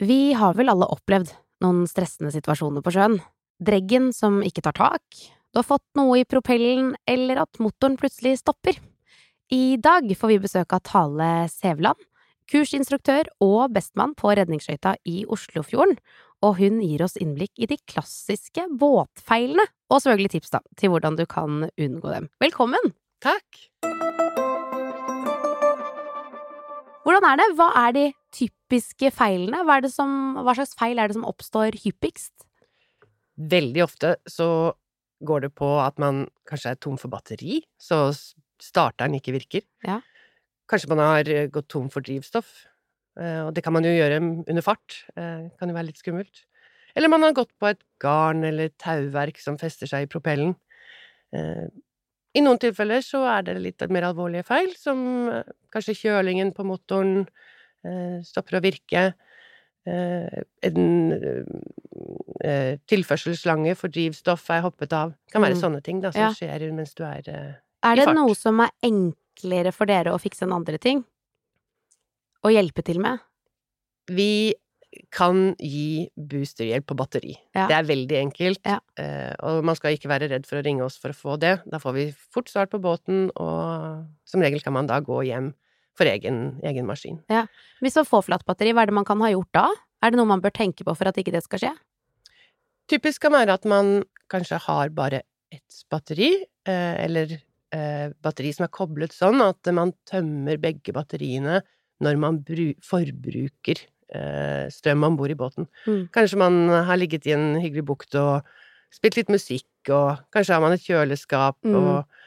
[0.00, 1.30] Vi har vel alle opplevd
[1.64, 3.16] noen stressende situasjoner på sjøen.
[3.64, 5.04] Dreggen som ikke tar tak,
[5.56, 8.76] du har fått noe i propellen, eller at motoren plutselig stopper.
[9.48, 11.96] I dag får vi besøk av Tale Sævland,
[12.50, 15.96] kursinstruktør og bestmann på redningsskøyta i Oslofjorden,
[16.44, 21.16] og hun gir oss innblikk i de klassiske båtfeilene, og selvfølgelig tips da, til hvordan
[21.16, 22.28] du kan unngå dem.
[22.44, 22.92] Velkommen!
[23.24, 23.64] Takk.
[27.06, 27.44] Hvordan er det?
[27.54, 28.04] Hva er de
[28.34, 29.60] typiske feilene?
[29.62, 30.10] Hva, som,
[30.42, 32.34] hva slags feil er det som oppstår hyppigst?
[33.38, 34.48] Veldig ofte så
[35.26, 38.10] går det på at man kanskje er tom for batteri, så
[38.62, 39.62] starteren ikke virker.
[39.86, 40.00] Ja.
[40.66, 42.50] Kanskje man har eh, gått tom for drivstoff,
[43.20, 45.04] eh, og det kan man jo gjøre under fart.
[45.14, 46.42] Det eh, kan jo være litt skummelt.
[46.96, 50.56] Eller man har gått på et garn eller tauverk som fester seg i propellen.
[52.36, 54.98] I noen tilfeller så er det litt mer alvorlige feil, som
[55.72, 57.22] kanskje kjølingen på motoren
[58.26, 59.06] stopper å virke.
[59.86, 60.88] En
[62.90, 65.14] tilførselsslange for drivstoff er hoppet av.
[65.16, 65.62] Det kan være mm.
[65.62, 66.32] sånne ting da, som ja.
[66.36, 67.62] skjer mens du er i fart.
[67.86, 71.04] Er det noe som er enklere for dere å fikse enn andre ting?
[72.44, 73.22] Å hjelpe til med?
[74.10, 74.54] Vi
[75.14, 77.34] kan gi boosterhjelp på batteri.
[77.56, 77.66] Ja.
[77.70, 78.78] Det er veldig enkelt, ja.
[79.00, 81.56] Eh, og man skal ikke være redd for å ringe oss for å få det.
[81.70, 85.52] Da får vi fort start på båten, og som regel kan man da gå hjem
[85.96, 87.20] for egen, egen maskin.
[87.32, 87.46] Ja.
[87.84, 89.66] Hvis man får flatt batteri, hva er det man kan ha gjort da?
[90.04, 91.72] Er det noe man bør tenke på for at ikke det skal skje?
[92.90, 96.32] Typisk kan være at man kanskje har bare ett batteri,
[96.68, 97.32] eh, eller
[97.74, 101.62] eh, batteri som er koblet sånn at man tømmer begge batteriene
[102.04, 102.40] når man
[102.84, 103.80] forbruker
[104.70, 105.66] strøm om bord i båten.
[105.82, 106.04] Mm.
[106.14, 108.46] Kanskje man har ligget i en hyggelig bukt og
[108.94, 111.76] spilt litt musikk, og kanskje har man et kjøleskap, mm.
[111.76, 112.20] og,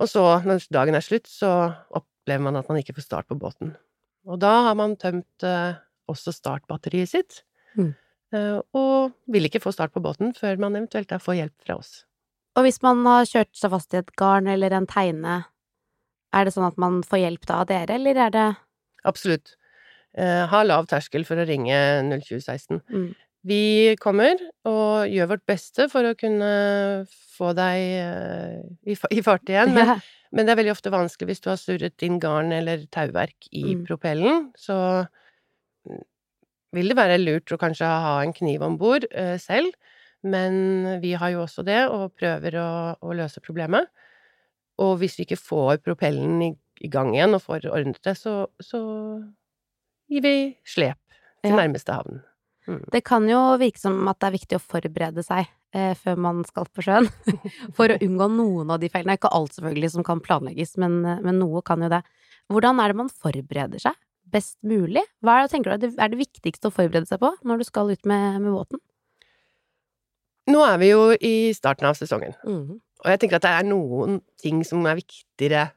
[0.00, 1.52] og så, når dagen er slutt, så
[1.88, 3.74] opplever man at man ikke får start på båten.
[4.28, 7.42] Og da har man tømt eh, også startbatteriet sitt,
[7.78, 7.92] mm.
[8.36, 11.94] eh, og vil ikke få start på båten før man eventuelt får hjelp fra oss.
[12.58, 15.38] Og hvis man har kjørt seg fast i et garn eller en teine,
[16.34, 18.48] er det sånn at man får hjelp da av dere, eller er det
[19.08, 19.54] Absolutt.
[20.18, 21.76] Eh, ha lav terskel for å ringe
[22.08, 22.80] 02016.
[22.90, 23.10] Mm.
[23.50, 23.62] Vi
[24.02, 26.50] kommer og gjør vårt beste for å kunne
[27.36, 28.58] få deg eh,
[28.92, 29.94] i, fart igjen, men,
[30.34, 33.78] men, det er veldig ofte vanskelig hvis du har surret inn garn eller tauverk i
[33.78, 33.86] mm.
[33.88, 34.76] propellen, så
[35.88, 36.04] mm,
[36.76, 39.72] vil det være lurt å kanskje ha en kniv om bord eh, selv
[40.22, 43.88] men vi har jo også det, og prøver å, å løse problemet.
[44.80, 46.50] Og hvis vi ikke får propellen i,
[46.80, 48.80] i gang igjen og får ordnet det, så, så
[50.18, 50.34] vi
[50.66, 50.98] slep
[51.44, 52.20] til nærmeste havn.
[52.68, 52.82] Mm.
[52.92, 56.42] Det kan jo virke som at det er viktig å forberede seg eh, før man
[56.46, 57.08] skal på sjøen,
[57.76, 59.16] for å unngå noen av de feilene.
[59.18, 62.02] Ikke alt selvfølgelig som kan planlegges, men, men, noe kan jo det.
[62.50, 63.98] Hvordan er det man forbereder seg
[64.30, 65.02] best mulig?
[65.24, 67.90] Hva er det, tenker du, er det viktigste å forberede seg på når du skal
[67.90, 68.82] ut med, med båten?
[70.50, 72.78] Nå er vi jo i starten av sesongen, mm.
[73.04, 75.68] og jeg tenker at det er noen ting som er viktigere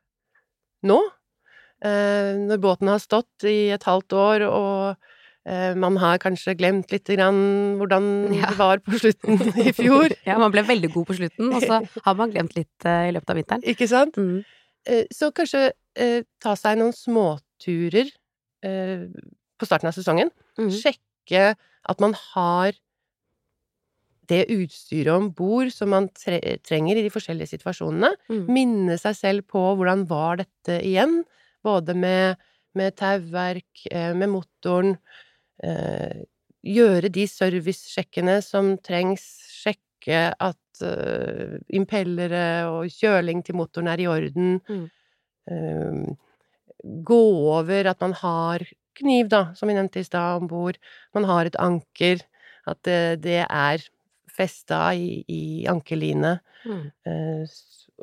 [0.88, 0.97] nå.
[1.83, 6.94] Eh, når båten har stått i et halvt år, og eh, man har kanskje glemt
[6.94, 7.41] lite grann
[7.79, 8.51] hvordan ja.
[8.51, 10.16] det var på slutten i fjor.
[10.29, 13.16] ja, man ble veldig god på slutten, og så har man glemt litt eh, i
[13.16, 13.66] løpet av vinteren.
[13.73, 14.19] Ikke sant?
[14.19, 14.44] Mm.
[14.89, 18.09] Eh, så kanskje eh, ta seg noen småturer
[18.65, 19.05] eh,
[19.59, 20.31] på starten av sesongen.
[20.59, 20.71] Mm.
[20.71, 21.45] Sjekke
[21.83, 22.75] at man har
[24.31, 28.13] det utstyret om bord som man trenger i de forskjellige situasjonene.
[28.31, 28.44] Mm.
[28.51, 31.21] Minne seg selv på hvordan var dette igjen,
[31.63, 32.41] både med,
[32.78, 34.97] med tauverk, eh, med motoren.
[35.63, 36.24] Eh,
[36.63, 44.07] gjøre de servicesjekkene som trengs, sjekke at uh, impellere og kjøling til motoren er i
[44.07, 44.57] orden.
[44.68, 44.85] Mm.
[47.07, 47.19] Gå
[47.51, 48.63] over at man har
[49.00, 50.80] kniv, da, som vi nevnte i stad, om bord.
[51.16, 52.24] Man har et anker.
[52.68, 53.84] At det, det er
[54.31, 56.38] festa i, i ankerline.
[56.63, 56.85] Mm.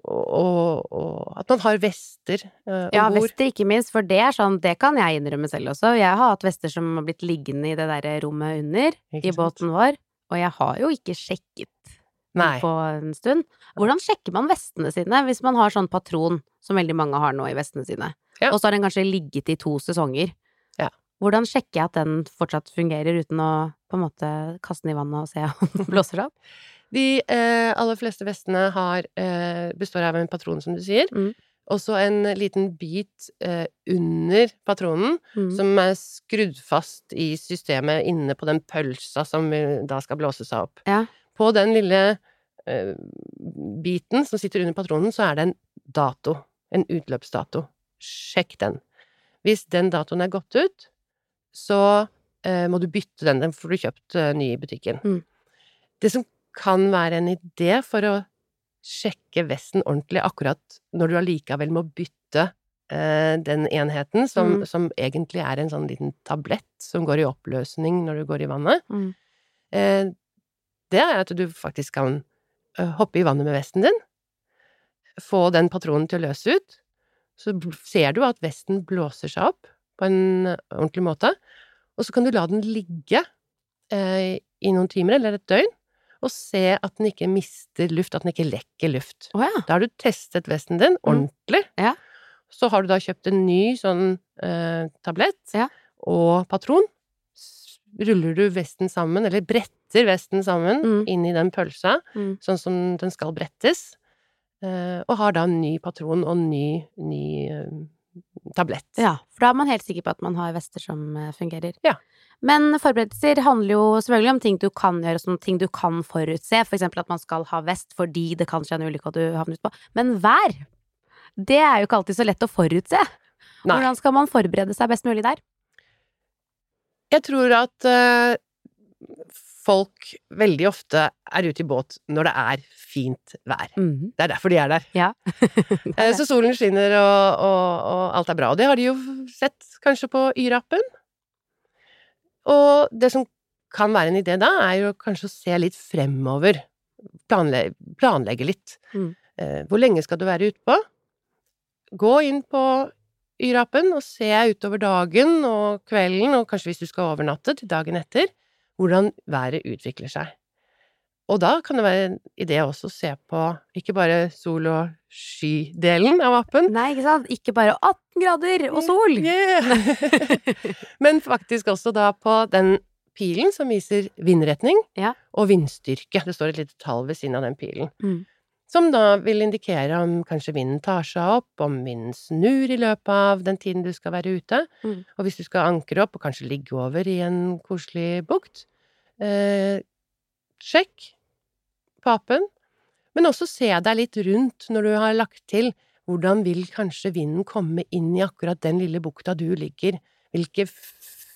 [0.00, 4.60] Og, og, at man har vester uh, Ja, vester ikke minst, for det er sånn,
[4.62, 5.96] det kan jeg innrømme selv også.
[5.98, 9.74] Jeg har hatt vester som har blitt liggende i det derre rommet under, i båten
[9.74, 9.98] vår,
[10.30, 11.96] og jeg har jo ikke sjekket
[12.38, 12.54] Nei.
[12.62, 13.44] på en stund.
[13.74, 17.50] Hvordan sjekker man vestene sine hvis man har sånn patron, som veldig mange har nå
[17.50, 18.52] i vestene sine, ja.
[18.52, 20.30] og så har den kanskje ligget i to sesonger?
[21.20, 23.52] Hvordan sjekker jeg at den fortsatt fungerer uten å
[23.90, 24.28] på en måte
[24.64, 26.52] kaste den i vannet og se om den blåser seg opp?
[26.94, 31.10] De eh, aller fleste vestene har, eh, består av en patron, som du sier.
[31.14, 31.30] Mm.
[31.70, 35.50] Og så en liten bit eh, under patronen mm.
[35.54, 39.46] som er skrudd fast i systemet inne på den pølsa som
[39.86, 40.82] da skal blåse seg opp.
[40.90, 41.04] Ja.
[41.38, 42.02] På den lille
[42.66, 42.94] eh,
[43.84, 46.40] biten som sitter under patronen, så er det en dato.
[46.74, 47.64] En utløpsdato.
[48.02, 48.80] Sjekk den.
[49.46, 50.90] Hvis den datoen er gått ut,
[51.54, 51.80] så
[52.46, 53.42] eh, må du bytte den.
[53.42, 55.00] Den får du kjøpt uh, ny i butikken.
[55.04, 55.20] Mm.
[56.00, 58.14] Det som kan være en idé for å
[58.86, 62.46] sjekke vesten ordentlig akkurat når du allikevel må bytte
[62.92, 64.66] eh, den enheten, som, mm.
[64.68, 68.52] som, egentlig er en sånn liten tablett som går i oppløsning når du går i
[68.52, 69.10] vannet, mm.
[69.70, 70.08] Eh,
[70.90, 72.16] det er at du faktisk kan
[72.98, 73.98] hoppe i vannet med vesten din,
[75.22, 76.78] få den patronen til å løse ut,
[77.38, 77.54] så
[77.86, 79.68] ser du at vesten blåser seg opp
[80.00, 81.32] på en ordentlig måte,
[81.96, 83.22] og så kan du la den ligge
[83.92, 85.70] eh, i noen timer eller et døgn,
[86.20, 89.30] og se at den ikke mister luft, at den ikke lekker luft.
[89.34, 89.62] Oh, ja.
[89.66, 91.04] Da har du testet vesten din mm.
[91.08, 91.62] ordentlig.
[91.74, 91.84] Mm.
[91.88, 91.94] Ja.
[92.50, 95.68] Så har du da kjøpt en ny sånn eh, tablett ja.
[96.02, 96.84] og patron.
[98.00, 101.00] Ruller du vesten sammen, eller bretter vesten sammen mm.
[101.10, 102.34] inn i den pølsa, mm.
[102.44, 103.94] sånn som den skal brettes,
[104.62, 106.66] eh, og har da en ny patron og en ny,
[107.02, 107.72] ny eh,
[108.58, 108.88] tablett.
[108.98, 111.74] Ja, for da er man helt sikker på at man har vester som eh, fungerer.
[111.86, 111.96] Ja.
[112.46, 116.62] Men forberedelser handler jo selvfølgelig om ting du kan gjøre, som ting du kan forutse,
[116.64, 119.24] for eksempel at man skal ha vest fordi det kan skje en ulykke og du
[119.36, 119.72] havner utpå.
[119.98, 120.56] Men vær!
[121.36, 123.00] Det er jo ikke alltid så lett å forutse.
[123.00, 123.74] Nei.
[123.76, 125.40] Hvordan skal man forberede seg best mulig der?
[127.10, 128.34] Jeg tror at uh,
[129.66, 133.68] folk veldig ofte er ute i båt når det er fint vær.
[133.76, 134.12] Mm.
[134.16, 134.86] Det er derfor de er der.
[134.96, 135.12] Ja.
[136.00, 138.50] Eh, så solen skinner, og, og, og, alt er bra.
[138.52, 138.94] Og det har de jo
[139.32, 140.82] sett kanskje på Y-rappen.
[142.48, 143.26] Og det som
[143.74, 146.62] kan være en idé da, er jo kanskje å se litt fremover.
[147.30, 147.70] Planle
[148.00, 148.78] planlegge litt.
[148.94, 149.12] Mm.
[149.40, 150.76] Eh, hvor lenge skal du være utpå?
[152.00, 152.64] Gå inn på
[153.40, 157.96] Y-appen og se utover dagen og kvelden, og kanskje hvis du skal overnatte, til dagen
[157.96, 158.28] etter
[158.80, 160.28] hvordan været utvikler seg.
[161.30, 163.42] Og da kan det være en idé også å se på
[163.78, 166.70] ikke bare sol- og skydelen av appen.
[166.74, 167.28] Nei, ikke sant.
[167.30, 169.16] Ikke bare 18 grader og sol!
[169.18, 169.70] Yeah.
[171.04, 172.78] Men faktisk også da på den
[173.18, 175.14] pilen som viser vindretning ja.
[175.34, 176.22] og vindstyrke.
[176.26, 177.90] Det står et lite tall ved siden av den pilen.
[178.02, 178.20] Mm.
[178.70, 183.10] Som da vil indikere om kanskje vinden tar seg opp, om vinden snur i løpet
[183.10, 184.62] av den tiden du skal være ute.
[184.86, 185.00] Mm.
[185.18, 188.68] Og hvis du skal ankre opp og kanskje ligge over i en koselig bukt,
[189.18, 189.82] eh,
[190.62, 191.10] sjekk
[192.02, 192.46] på appen.
[193.16, 195.72] Men også se deg litt rundt når du har lagt til
[196.10, 199.98] hvordan vil kanskje vinden komme inn i akkurat den lille bukta du ligger.
[200.34, 200.66] Hvilke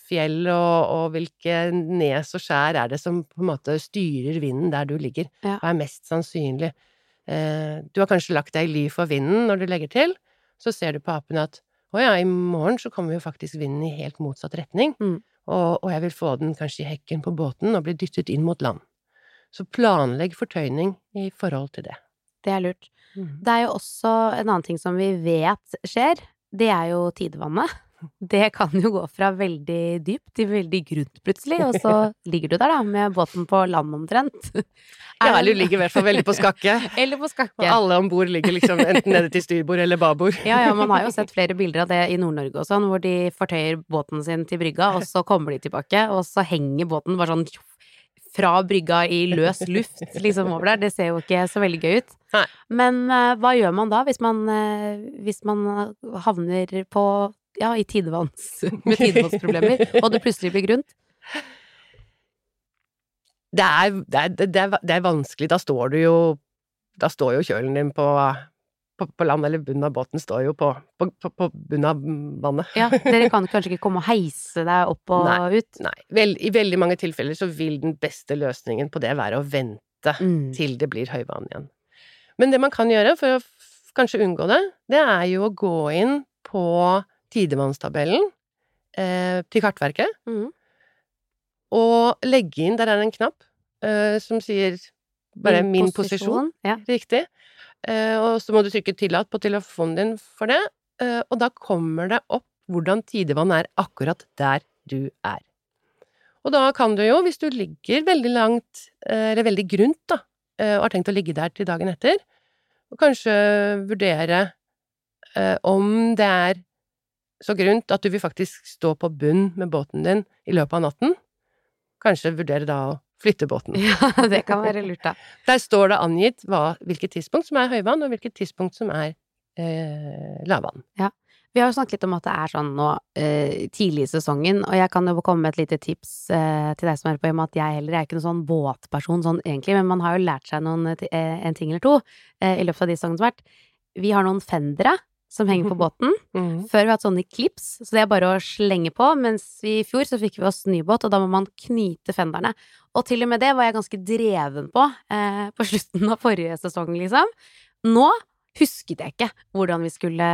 [0.05, 4.73] fjell og, og hvilke nes og skjær er det som på en måte styrer vinden
[4.75, 5.31] der du ligger?
[5.45, 5.59] Ja.
[5.63, 6.73] Hva er mest sannsynlig?
[7.25, 10.17] Eh, du har kanskje lagt deg i ly for vinden når du legger til,
[10.61, 11.63] så ser du på apen at
[11.95, 15.19] å ja, i morgen så kommer jo faktisk vinden i helt motsatt retning, mm.
[15.47, 18.43] og, og, jeg vil få den kanskje i hekken på båten og bli dyttet inn
[18.43, 18.83] mot land.
[19.55, 21.95] Så planlegg fortøyning i forhold til det.
[22.45, 22.91] Det er lurt.
[23.15, 23.31] Mm.
[23.47, 26.19] Det er jo også en annen ting som vi vet skjer,
[26.55, 27.71] det er jo tidevannet.
[28.21, 31.93] Det kan jo gå fra veldig dypt til veldig grunt plutselig, og så
[32.33, 34.51] ligger du der da med båten på land omtrent.
[35.23, 36.73] Ja, eller du ligger i hvert fall veldig på skakke.
[37.01, 37.55] Eller på skakke.
[37.63, 40.35] Og alle om bord ligger liksom enten nede til styrbord eller babord.
[40.45, 43.01] Ja, ja, man har jo sett flere bilder av det i Nord-Norge og sånn, hvor
[43.01, 47.17] de fortøyer båten sin til brygga, og så kommer de tilbake, og så henger båten
[47.17, 47.47] bare sånn
[48.35, 50.85] fra brygga i løs luft liksom over der.
[50.85, 52.17] Det ser jo ikke så veldig gøy ut.
[52.35, 52.45] Nei.
[52.81, 55.95] Men uh, hva gjør man da, hvis man, uh, hvis man
[56.27, 57.05] havner på
[57.61, 60.97] ja, i tidevanns, med tidevannsproblemer, og det plutselig blir grunt?
[63.55, 65.49] Det er, det, er, det, er, det er, vanskelig.
[65.53, 66.17] Da står du jo
[66.99, 68.05] Da står jo kjølen din på,
[68.99, 72.03] på, på land, eller bunnen av båten står jo på, på, på bunnen av
[72.45, 72.75] vannet.
[72.79, 75.81] Ja, dere kan kanskje ikke komme og heise deg opp og nei, ut?
[75.85, 75.95] Nei.
[76.19, 80.17] Vel, I veldig mange tilfeller så vil den beste løsningen på det være å vente
[80.21, 80.53] mm.
[80.57, 81.69] til det blir høyvann igjen.
[82.41, 83.43] Men det man kan gjøre for å
[83.95, 84.61] kanskje unngå det,
[84.91, 86.65] det er jo å gå inn på
[87.35, 88.29] tidevannstabellen
[88.99, 90.49] eh, til Kartverket mm.
[91.75, 93.47] og legge inn Der er det en knapp
[93.87, 94.79] eh, som sier
[95.35, 96.53] bare min, min posisjon.
[96.67, 96.77] Ja.
[96.87, 97.25] Riktig.
[97.85, 100.61] Eh, og så må du trykke 'tillat' på telefonen din for det,
[101.01, 105.41] eh, og da kommer det opp hvordan tidevann er akkurat der du er.
[106.45, 110.21] Og da kan du jo, hvis du ligger veldig langt, eh, eller veldig grunt, da,
[110.55, 112.15] og har tenkt å ligge der til dagen etter,
[112.93, 113.33] og kanskje
[113.89, 114.53] vurdere
[115.67, 116.55] om det er
[117.43, 120.85] så grunt at du vil faktisk stå på bunn med båten din i løpet av
[120.85, 121.17] natten.
[121.99, 123.77] Kanskje vurdere da å flytte båten.
[123.79, 125.15] Ja, det kan være lurt, da.
[125.49, 129.13] Der står det angitt hva, hvilket tidspunkt som er høyvann, og hvilket tidspunkt som er
[129.59, 130.85] eh, lavvann.
[131.01, 131.11] Ja.
[131.55, 134.65] Vi har jo snakket litt om at det er sånn nå eh, tidlig i sesongen,
[134.67, 137.31] og jeg kan jo komme med et lite tips eh, til deg som hører på,
[137.31, 140.03] i og med at jeg heller er ikke noen sånn båtperson sånn egentlig, men man
[140.03, 141.93] har jo lært seg noen, eh, en ting eller to
[142.43, 143.55] eh, i løpet av de sesongene som har vært.
[144.03, 144.97] Vi har noen fendere
[145.35, 146.15] som henger på båten.
[146.35, 146.65] Mm.
[146.67, 149.07] Før vi har hatt sånne klips, så det er bare å slenge på.
[149.15, 152.51] Mens i fjor så fikk vi oss ny båt, og da må man knyte fenderne.
[152.99, 156.59] Og til og med det var jeg ganske dreven på eh, på slutten av forrige
[156.59, 157.31] sesong, liksom.
[157.87, 158.09] Nå
[158.59, 160.31] husket jeg ikke hvordan vi skulle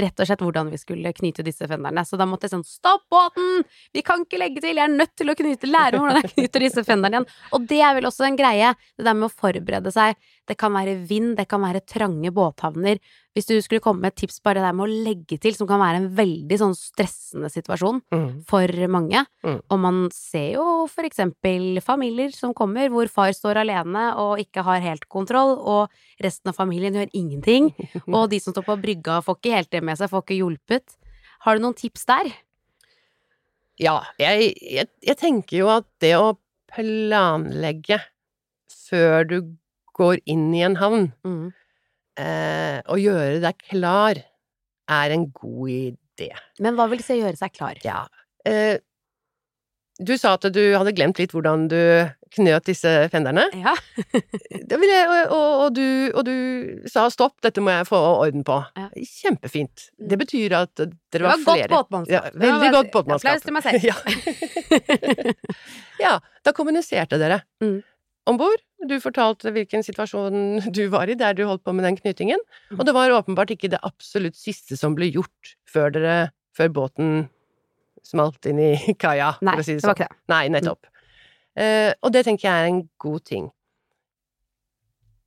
[0.00, 2.04] Rett og slett hvordan vi skulle knyte disse fenderne.
[2.06, 3.64] Så da måtte jeg sånn Stopp båten!
[3.92, 4.78] Vi kan ikke legge til!
[4.78, 7.26] Jeg er nødt til å knyte, lære meg hvordan jeg knyter disse fenderne igjen.
[7.58, 10.14] Og det er vel også en greie, det der med å forberede seg.
[10.48, 13.02] Det kan være vind, det kan være trange båthavner.
[13.40, 15.80] Hvis du skulle komme med et tips bare der med å legge til, som kan
[15.80, 18.26] være en veldig sånn stressende situasjon mm.
[18.44, 19.22] for mange.
[19.40, 19.54] Mm.
[19.64, 24.66] Og man ser jo for eksempel familier som kommer hvor far står alene og ikke
[24.66, 27.70] har helt kontroll, og resten av familien gjør ingenting.
[28.12, 30.98] Og de som står på brygga får ikke helt det med seg, får ikke hjulpet.
[31.46, 32.28] Har du noen tips der?
[33.80, 36.34] Ja, jeg, jeg, jeg tenker jo at det å
[36.68, 38.02] planlegge
[38.90, 39.38] før du
[39.96, 41.48] går inn i en havn, mm
[42.18, 44.18] å gjøre deg klar
[44.90, 46.30] er en god idé.
[46.62, 47.78] Men hva vil si gjøre seg klar?
[47.86, 48.04] Ja.
[48.48, 48.78] Eh,
[50.00, 51.80] du sa at du hadde glemt litt hvordan du
[52.34, 53.44] knøt disse fenderne.
[53.60, 53.74] Ja.
[54.06, 58.56] jeg, og, og, du, og, du, sa stopp, dette må jeg få orden på.
[58.78, 58.88] Ja.
[58.96, 59.90] Kjempefint.
[59.98, 60.08] Mm.
[60.12, 61.68] Det betyr at dere var, var flere.
[61.68, 62.30] Godt båtmannskap.
[62.30, 63.30] Ja, veldig godt båtmannskap.
[63.34, 63.80] Applaus til meg selv.
[63.90, 65.36] ja.
[66.06, 66.16] ja.
[66.46, 67.42] da kommuniserte dere.
[67.64, 67.80] Mm
[68.30, 68.62] om bord.
[68.88, 72.40] Du fortalte hvilken situasjon du var i der du holdt på med den knytingen.
[72.78, 76.20] Og det var åpenbart ikke det absolutt siste som ble gjort før dere
[76.58, 77.10] Før båten
[78.02, 78.72] smalt inn i
[79.02, 79.94] kaia, Nei, for å si det sånn.
[79.94, 80.32] Det var ikke det.
[80.32, 80.88] Nei, nettopp.
[80.88, 80.96] Mm.
[81.60, 83.46] Uh, og det tenker jeg er en god ting.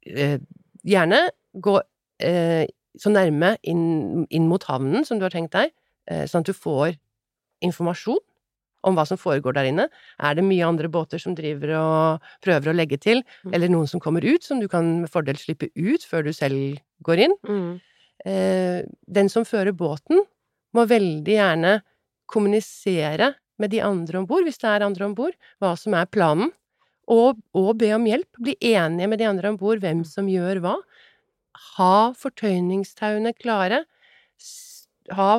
[0.03, 0.35] Uh,
[0.83, 1.21] gjerne
[1.63, 2.65] gå uh,
[2.99, 3.85] så nærme inn,
[4.27, 5.71] inn, mot havnen som du har tenkt deg,
[6.29, 6.97] sånn at du får
[7.63, 8.19] informasjon
[8.83, 9.87] om hva som foregår der inne.
[10.19, 13.53] Er det mye andre båter som driver og prøver å legge til, mm.
[13.55, 16.79] eller noen som kommer ut, som du kan med fordel slippe ut før du selv
[17.05, 17.37] går inn?
[17.47, 17.71] Mm.
[18.25, 18.79] Eh,
[19.19, 20.23] den som fører båten,
[20.73, 21.77] må veldig gjerne
[22.29, 26.09] kommunisere med de andre om bord, hvis det er andre om bord, hva som er
[26.09, 26.51] planen,
[27.11, 28.29] og, og, be om hjelp.
[28.39, 30.07] Bli enige med de andre om bord hvem mm.
[30.07, 30.77] som gjør hva.
[31.75, 33.83] Ha fortøyningstauene klare.
[35.11, 35.29] Ha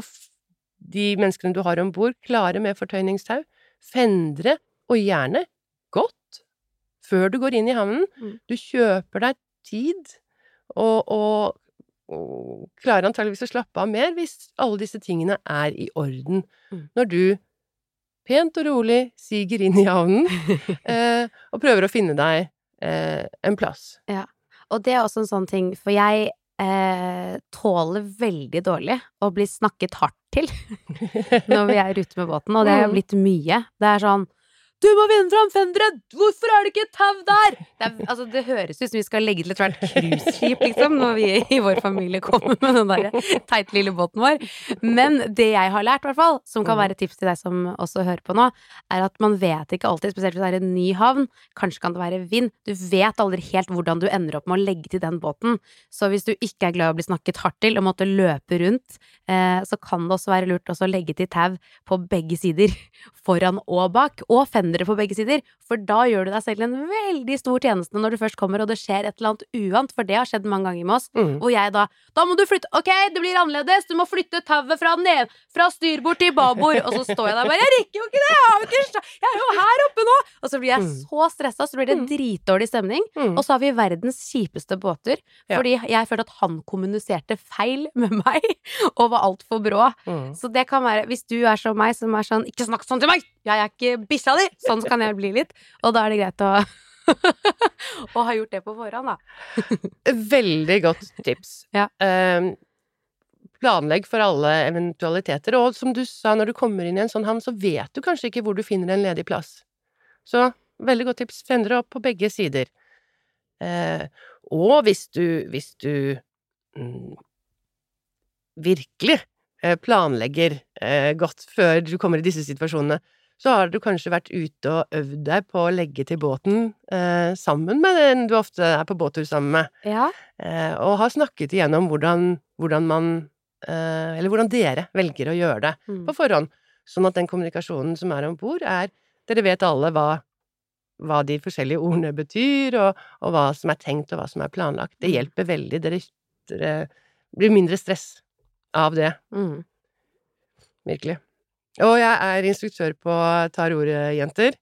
[0.84, 3.42] de menneskene du har om bord, klare med fortøyningstau.
[3.84, 5.44] Fendre, og gjerne
[5.94, 6.42] godt,
[7.04, 8.04] før du går inn i havnen.
[8.20, 8.36] Mm.
[8.48, 10.16] Du kjøper deg tid,
[10.76, 11.56] og, og,
[12.12, 16.44] og klarer antageligvis å slappe av mer hvis alle disse tingene er i orden.
[16.72, 16.86] Mm.
[16.98, 17.24] Når du
[18.24, 20.28] pent og rolig siger inn i havnen
[20.92, 22.48] eh, og prøver å finne deg
[22.84, 23.98] eh, en plass.
[24.10, 24.24] Ja,
[24.72, 26.32] og det er også en sånn ting, for jeg
[26.62, 30.48] eh, tåler veldig dårlig å bli snakket hardt til
[31.50, 32.96] når vi er ute med båten, og det er jo mm.
[32.96, 33.60] blitt mye.
[33.80, 34.26] Det er sånn
[34.84, 35.86] du må vinne fram fendere!
[36.12, 37.56] Hvorfor er det ikke et tau der?!
[37.56, 41.14] Det, er, altså, det, høres ut som vi skal legge til ethvert cruiseskip, liksom, når
[41.16, 43.08] vi i vår familie kommer med den der
[43.48, 44.44] teite lille båten vår.
[44.84, 47.70] Men det jeg har lært, i hvert fall, som kan være tips til deg som
[47.72, 48.50] også hører på nå,
[48.92, 51.96] er at man vet ikke alltid, spesielt hvis det er en ny havn, kanskje kan
[51.96, 55.02] det være vind, du vet aldri helt hvordan du ender opp med å legge til
[55.04, 55.58] den båten.
[55.92, 58.60] Så hvis du ikke er glad i å bli snakket hardt til og måtte løpe
[58.60, 58.98] rundt,
[59.30, 61.56] eh, så kan det også være lurt å legge til tau
[61.88, 62.74] på begge sider,
[63.24, 66.66] foran og bak, og fendere endre på begge sider, for da gjør du deg selv
[66.66, 69.94] en veldig stor tjeneste når du først kommer og det skjer et eller annet uant,
[69.94, 71.36] for det har skjedd mange ganger med oss, mm.
[71.42, 74.80] hvor jeg da Da må du flytte Ok, det blir annerledes, du må flytte tauet
[74.80, 74.94] fra,
[75.54, 78.32] fra styrbord til babord, og så står jeg der bare Jeg rekker jo ikke det!
[78.34, 80.16] Jeg, ikke, jeg er jo her oppe nå!
[80.42, 80.92] Og så blir jeg mm.
[81.04, 82.06] så stressa, så blir det mm.
[82.10, 83.34] dritdårlig stemning, mm.
[83.34, 85.82] og så har vi verdens kjipeste båter, fordi ja.
[85.98, 88.48] jeg følte at han kommuniserte feil med meg,
[88.98, 89.90] og var altfor brå.
[90.08, 90.32] Mm.
[90.38, 93.02] Så det kan være Hvis du er som meg, som er sånn Ikke snakk sånn
[93.02, 93.24] til meg!
[93.44, 94.46] Jeg er ikke bikkja di!
[94.64, 95.54] Sånn kan jeg bli litt.
[95.84, 96.54] Og da er det greit å
[98.14, 100.14] Og ha gjort det på forhånd, da.
[100.30, 101.50] Veldig godt tips.
[101.76, 101.88] Ja.
[102.00, 102.54] Um,
[103.60, 105.56] planlegg for alle eventualiteter.
[105.58, 108.02] Og som du sa, når du kommer inn i en sånn havn, så vet du
[108.04, 109.58] kanskje ikke hvor du finner en ledig plass.
[110.24, 110.48] Så
[110.84, 111.42] veldig godt tips.
[111.48, 112.70] Fendre opp på begge sider.
[113.62, 114.08] Uh,
[114.52, 116.16] og hvis du, hvis du
[116.76, 117.14] mm,
[118.64, 119.20] virkelig
[119.64, 123.00] uh, planlegger uh, godt før du kommer i disse situasjonene,
[123.40, 127.34] så har du kanskje vært ute og øvd deg på å legge til båten eh,
[127.38, 130.08] sammen med den du ofte er på båttur sammen med, ja.
[130.38, 133.08] eh, og har snakket igjennom hvordan, hvordan man
[133.66, 136.04] eh, Eller hvordan dere velger å gjøre det mm.
[136.08, 136.52] på forhånd,
[136.88, 138.92] sånn at den kommunikasjonen som er om bord, er
[139.24, 140.08] Dere vet alle hva,
[141.08, 144.52] hva de forskjellige ordene betyr, og, og, hva som er tenkt, og hva som er
[144.52, 144.98] planlagt.
[145.00, 145.14] Det mm.
[145.14, 145.80] hjelper veldig.
[145.80, 146.00] Dere,
[146.52, 146.72] dere
[147.32, 148.18] blir mindre stress
[148.76, 149.14] av det.
[149.32, 149.62] Mm.
[150.92, 151.16] Virkelig.
[151.82, 153.14] Og jeg er instruktør på
[153.54, 154.54] Tar ordet, jenter.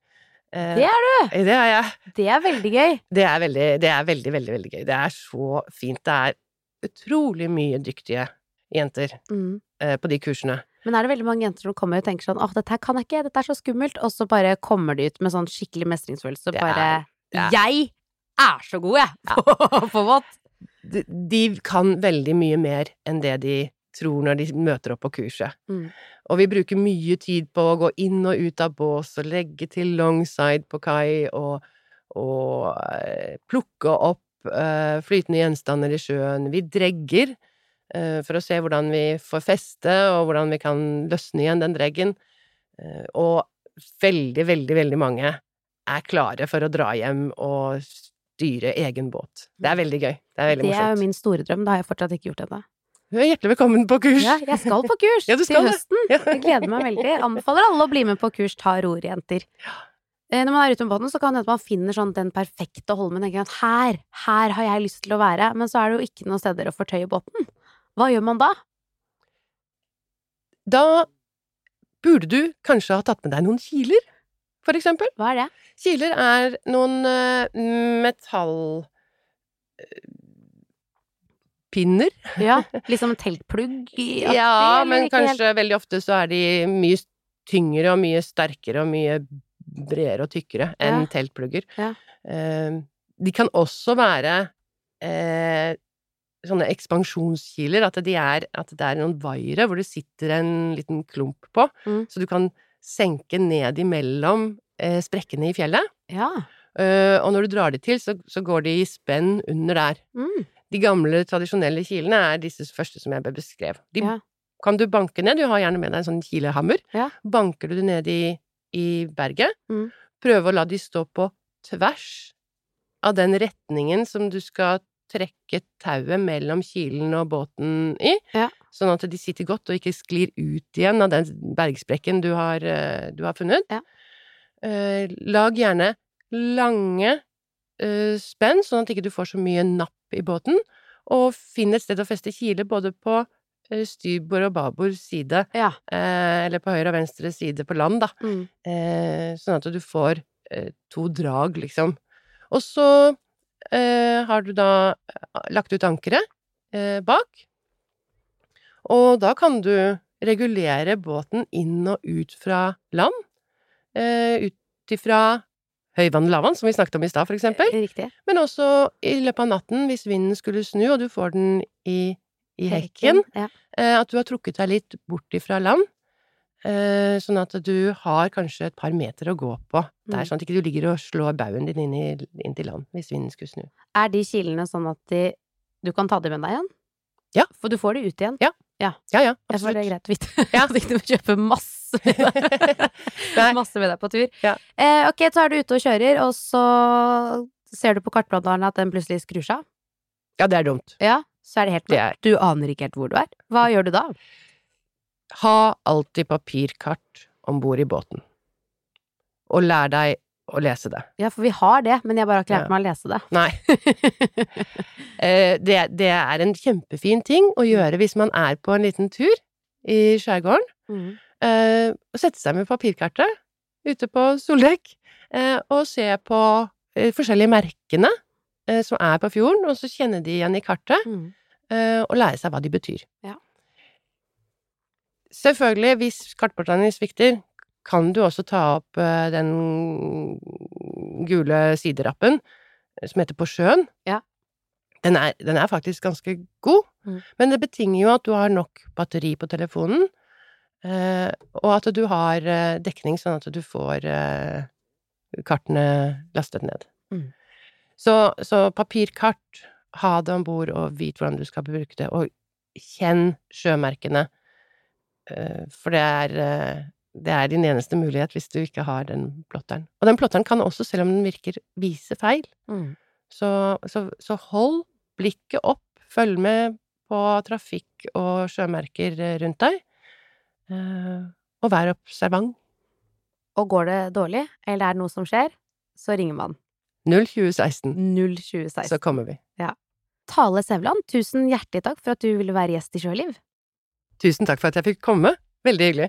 [0.53, 1.17] Eh, det er du!
[1.33, 2.13] Det er jeg.
[2.17, 2.99] Det er veldig gøy.
[3.19, 4.85] Det er veldig, det er veldig, veldig, veldig gøy.
[4.89, 6.01] Det er så fint.
[6.05, 6.39] Det er
[6.89, 8.27] utrolig mye dyktige
[8.73, 9.61] jenter mm.
[9.85, 10.59] eh, på de kursene.
[10.87, 12.99] Men er det veldig mange jenter som kommer og tenker sånn 'Å, dette her kan
[12.99, 15.89] jeg ikke, dette er så skummelt, og så bare kommer de ut med sånn skikkelig
[15.93, 16.87] mestringsfølelse og bare
[17.33, 17.49] ja.
[17.55, 17.93] Jeg
[18.41, 19.37] er så god, jeg, ja.
[19.95, 20.33] på båt!
[20.83, 23.57] De, de, kan veldig mye mer enn det de
[23.97, 25.57] tror når de møter opp på kurset.
[25.71, 25.87] Mm.
[26.31, 29.69] Og vi bruker mye tid på å gå inn og ut av bås og legge
[29.71, 31.65] til longside på kai og,
[32.17, 36.51] og uh, plukke opp uh, flytende gjenstander i sjøen.
[36.55, 41.47] Vi dregger uh, for å se hvordan vi får feste, og hvordan vi kan løsne
[41.47, 42.15] igjen den dreggen.
[43.15, 43.45] og
[44.03, 49.49] veldig, veldig, veldig mange er klare for å dra hjem og styre egen båt.
[49.59, 50.15] Det er veldig gøy.
[50.15, 50.79] Det er veldig morsomt.
[50.79, 51.65] Det er jo min store drøm.
[51.65, 52.61] Det har jeg fortsatt ikke gjort ennå.
[53.13, 54.23] Du er hjertelig velkommen på kurs.
[54.25, 55.99] Ja, jeg skal på kurs ja, til høsten.
[56.09, 57.17] Jeg gleder meg veldig.
[57.27, 59.45] Anbefaler alle å bli med på kurs Ta rorjenter.
[60.33, 62.31] Eh, når man er ute med båten, så kan det hende man finner sånn den
[62.33, 63.21] perfekte holmen.
[63.21, 65.51] Tenker at her, her har jeg lyst til å være.
[65.61, 67.51] Men så er det jo ikke noen steder å fortøye båten.
[68.01, 68.49] Hva gjør man da?
[70.73, 70.85] Da
[72.07, 74.09] burde du kanskje ha tatt med deg noen kiler,
[74.65, 75.13] for eksempel.
[75.21, 75.49] Hva er det?
[75.85, 77.61] Kiler er noen uh,
[78.07, 78.57] metall
[81.73, 82.13] pinner.
[82.41, 82.61] Ja,
[82.91, 83.93] liksom en teltplugg?
[84.39, 85.59] ja, men kanskje helt...
[85.59, 87.01] veldig ofte så er de mye
[87.49, 89.19] tyngre og mye sterkere og mye
[89.63, 91.13] bredere og tykkere enn ja.
[91.13, 91.67] teltplugger.
[91.79, 91.93] Ja.
[92.29, 92.83] Eh,
[93.23, 94.37] de kan også være
[95.03, 95.75] eh,
[96.47, 101.05] sånne ekspansjonskiler, at, de er, at det er noen vaiere hvor det sitter en liten
[101.09, 102.03] klump på, mm.
[102.11, 102.51] så du kan
[102.83, 104.53] senke ned imellom
[104.83, 105.95] eh, sprekkene i fjellet.
[106.13, 106.33] Ja.
[106.73, 109.99] Uh, og når du drar de til, så, så går de i spenn under der.
[110.17, 110.47] Mm.
[110.73, 113.81] De gamle, tradisjonelle kilene er disse første som jeg beskrev.
[113.95, 114.19] De ja.
[114.65, 115.41] kan du banke ned.
[115.41, 116.81] Du har gjerne med deg en sånn kilehammer.
[116.97, 117.11] Ja.
[117.23, 118.21] Banker du det ned i,
[118.77, 119.59] i berget.
[119.73, 119.91] Mm.
[120.23, 121.29] Prøve å la de stå på
[121.67, 122.09] tvers
[123.03, 124.81] av den retningen som du skal
[125.13, 128.47] trekke tauet mellom kilen og båten i, ja.
[128.73, 132.65] sånn at de sitter godt og ikke sklir ut igjen av den bergsprekken du har,
[132.65, 133.67] eh, du har funnet.
[133.73, 133.83] Ja.
[134.63, 135.89] Uh, lag gjerne
[136.31, 137.17] lange
[138.23, 140.59] spenn, sånn at ikke du får så mye napp i båten,
[141.11, 143.17] og finn et sted å feste kile både på
[143.73, 145.73] eh, styrbord og babord side, ja.
[145.91, 148.43] eh, eller på høyre og venstre side på land, da, mm.
[148.69, 151.97] eh, sånn at du får eh, to drag, liksom.
[152.53, 152.87] Og så
[153.73, 156.39] eh, har du da eh, lagt ut ankeret
[157.05, 157.43] bak,
[158.89, 159.75] og da kan du
[160.25, 162.63] regulere båten inn og ut fra
[162.97, 163.19] land,
[163.93, 165.19] ut ifra
[165.99, 167.69] høyvann og lavvann, som vi snakket om i stad, for eksempel.
[167.73, 168.09] Eh, riktig.
[168.29, 168.67] Men også
[169.05, 171.49] i løpet av natten, hvis vinden skulle snu, og du får den
[171.89, 172.15] i,
[172.61, 173.49] i hekken, ja.
[173.77, 175.85] eh, at du har trukket deg litt bort ifra land.
[176.63, 179.83] Eh, sånn at du har kanskje et par meter å gå på.
[180.07, 180.29] Det er mm.
[180.31, 183.35] sånn at ikke ligger og slår baugen din inn, i, inn til land hvis vinden
[183.35, 183.67] skulle snu.
[183.99, 185.25] Er de kilene sånn at de,
[185.83, 186.71] du kan ta dem med deg igjen?
[187.35, 187.49] Ja.
[187.59, 188.39] For du får det ut igjen?
[188.45, 188.53] Ja.
[188.83, 189.53] Ja, ja, ja absolutt.
[189.53, 190.49] Jeg får det greit å vite.
[190.55, 190.67] Ja.
[190.71, 191.82] Så ikke du må kjøpe masse
[193.59, 194.27] masse med deg på tur.
[194.45, 194.55] Ja.
[194.77, 196.63] Eh, ok, så er du ute og kjører, og så
[197.73, 199.69] ser du på kartbladeren at den plutselig skrur seg av.
[200.41, 200.97] Ja, det er dumt.
[201.03, 202.25] Ja, så er det helt mørkt.
[202.25, 203.31] Du aner ikke helt hvor du er.
[203.53, 204.07] Hva gjør du da?
[205.43, 205.57] Ha
[205.89, 208.23] alltid papirkart om bord i båten.
[209.53, 210.19] Og lær deg
[210.53, 211.01] å lese det.
[211.23, 213.23] Ja, for vi har det, men jeg bare har ikke lært meg å lese det.
[213.35, 213.51] Nei.
[215.23, 219.07] Eh, det, det, er en kjempefin ting å gjøre hvis man er på en liten
[219.13, 219.31] tur
[219.87, 220.65] i skjærgården.
[220.91, 221.13] Mm.
[221.43, 223.41] Eh, sette seg med papirkartet
[223.89, 224.93] ute på soldekk
[225.35, 226.43] eh, og se på
[227.17, 228.11] forskjellige merkene
[228.87, 231.25] som er på fjorden, og så kjenne de igjen i kartet, mm.
[232.05, 233.01] og lære seg hva de betyr.
[233.27, 233.33] Ja.
[235.33, 237.41] Selvfølgelig, hvis kartportene svikter,
[237.89, 239.49] kan du også ta opp eh, den
[241.29, 243.87] gule siderappen eh, som heter På sjøen.
[244.07, 244.21] Ja.
[245.03, 247.21] Den er, den er faktisk ganske god, mm.
[247.39, 250.22] men det betinger jo at du har nok batteri på telefonen, eh,
[250.85, 254.65] og at du har eh, dekning sånn at du får eh,
[255.47, 255.85] kartene
[256.35, 256.87] lastet ned.
[257.15, 257.29] Mm.
[257.97, 259.63] Så, så, papirkart,
[260.03, 262.33] ha det om bord og vit hvordan du skal bruke det, og
[262.79, 264.27] kjenn sjømerkene,
[265.31, 269.85] eh, for det er det er din eneste mulighet hvis du ikke har den plotteren.
[270.01, 272.47] Og den plotteren kan også, selv om den virker, vise feil.
[272.73, 272.95] Mm.
[273.33, 273.51] Så,
[273.89, 274.83] så, så, hold
[275.21, 276.79] blikket opp, følg med
[277.13, 279.87] på trafikk og sjømerker rundt deg, eh,
[280.71, 282.55] og vær observant.
[283.59, 285.53] Og går det dårlig, eller er det noe som skjer,
[285.99, 286.55] så ringer man.
[287.09, 287.93] 02016.
[288.17, 288.89] 02016.
[288.89, 289.37] Så kommer vi.
[289.61, 289.75] Ja.
[290.31, 293.35] Tale Sevland, tusen hjertelig takk for at du ville være gjest i Sjøliv.
[294.23, 295.35] Tusen takk for at jeg fikk komme.
[295.67, 296.09] Veldig hyggelig.